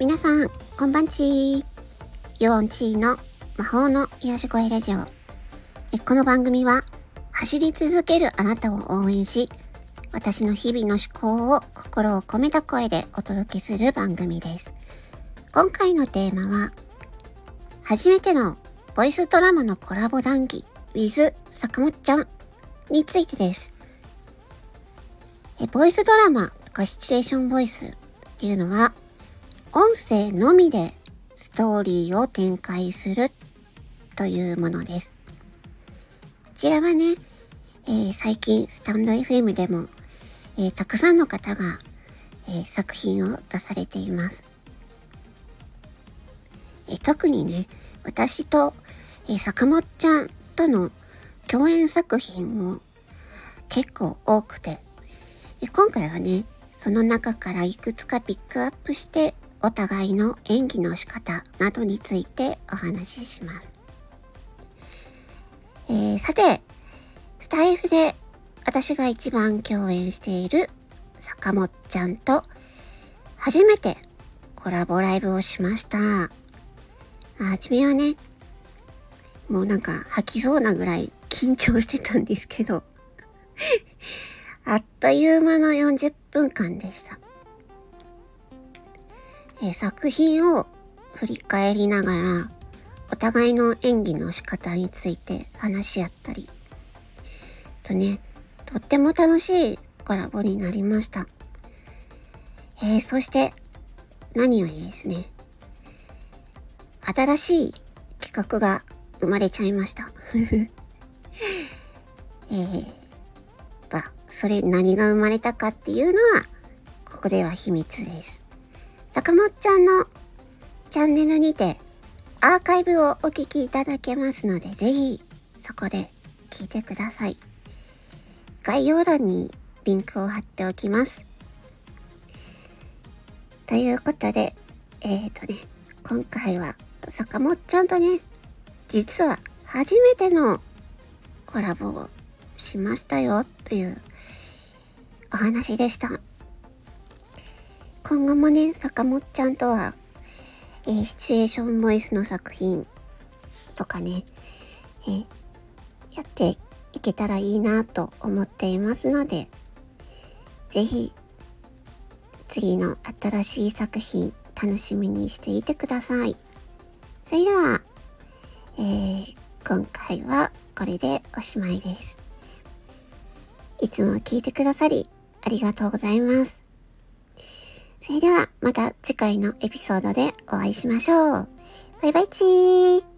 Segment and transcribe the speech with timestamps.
[0.00, 0.48] 皆さん、
[0.78, 1.64] こんばんちー。
[2.38, 3.18] ヨオンチーの
[3.56, 4.98] 魔法の癒し声ラジオ。
[6.04, 6.84] この番組は、
[7.32, 9.48] 走り続けるあなたを応援し、
[10.12, 14.72] 私の日々の思考を心を込めた声でお届けする番組です。
[15.52, 16.70] 今回のテーマは、
[17.82, 18.56] 初めての
[18.94, 22.28] ボイスドラマのコラボ談義 with 坂本ちゃん
[22.88, 23.72] についてです。
[25.72, 27.90] ボイスドラマとかシチュエーションボイスっ
[28.36, 28.94] ていうのは、
[29.80, 30.92] 音声のみで
[31.36, 33.30] ストーリーを展開する
[34.16, 35.12] というものです。
[36.46, 37.14] こちらはね、
[37.86, 39.86] えー、最近スタンド FM でも、
[40.56, 41.78] えー、たくさんの方が、
[42.48, 44.48] えー、作品を出されています。
[46.88, 47.68] え特にね、
[48.02, 48.74] 私と、
[49.28, 50.90] え坂本ちゃんとの
[51.46, 52.80] 共演作品も
[53.68, 54.80] 結構多くて、
[55.62, 63.70] え今回はね、その中からいくつかピックアップしてお互いの演技の仕方などについてお話しします。
[65.88, 66.60] えー、さて、
[67.40, 68.14] スタイフで
[68.66, 70.68] 私が一番共演している
[71.16, 72.42] 坂本ちゃんと
[73.36, 73.96] 初めて
[74.54, 75.98] コラボライブをしました。
[75.98, 76.30] は
[77.58, 78.16] じめはね、
[79.48, 82.82] もうなんか吐きそうなぐらい緊張してたんですけど
[84.66, 87.18] あっという間の40分間でした。
[89.60, 90.66] え、作品を
[91.14, 92.50] 振り返りながら、
[93.10, 96.48] お互いの演技の仕方について話し合ったり、
[97.82, 98.20] とね、
[98.66, 101.26] とっても楽しいコラボになりました。
[102.82, 103.52] えー、そして、
[104.34, 105.32] 何よりですね、
[107.00, 107.74] 新しい
[108.20, 108.84] 企画が
[109.18, 110.12] 生まれちゃいました。
[112.50, 112.86] えー、
[113.90, 116.44] まそれ何が生まれたかっていうのは、
[117.04, 118.47] ここでは秘密です。
[119.12, 120.04] 坂本ちゃんの
[120.90, 121.76] チャンネルにて
[122.40, 125.20] アーカイブをお聞きいただけますので、ぜひ
[125.56, 126.10] そこで
[126.50, 127.36] 聞いてください。
[128.62, 129.52] 概要欄に
[129.84, 131.26] リンクを貼っておきます。
[133.66, 134.54] ということで、
[135.00, 135.58] えっ、ー、とね、
[136.06, 136.74] 今回は
[137.08, 138.20] 坂本ちゃんとね、
[138.88, 140.60] 実は初めての
[141.46, 142.08] コラボを
[142.56, 144.00] しましたよという
[145.32, 146.20] お話でした。
[148.08, 149.92] 今後もね、坂本ちゃんとは、
[150.86, 152.86] えー、シチュエーションボイスの作品
[153.76, 154.24] とかね、
[155.06, 155.26] えー、
[156.16, 156.56] やって
[156.94, 159.48] いけたらいいなと思っていますので、
[160.70, 161.12] ぜひ、
[162.46, 166.34] 次の新しい作品楽しみにしていてください。
[167.26, 167.82] それでは、
[168.78, 169.36] えー、
[169.68, 172.16] 今回はこれでおしまいです。
[173.82, 175.10] いつも聞いてくださり
[175.44, 176.67] ありがとうございます。
[178.08, 181.48] それではまた次回のエピソードでお会いしましょう。
[182.00, 183.17] バイバイチー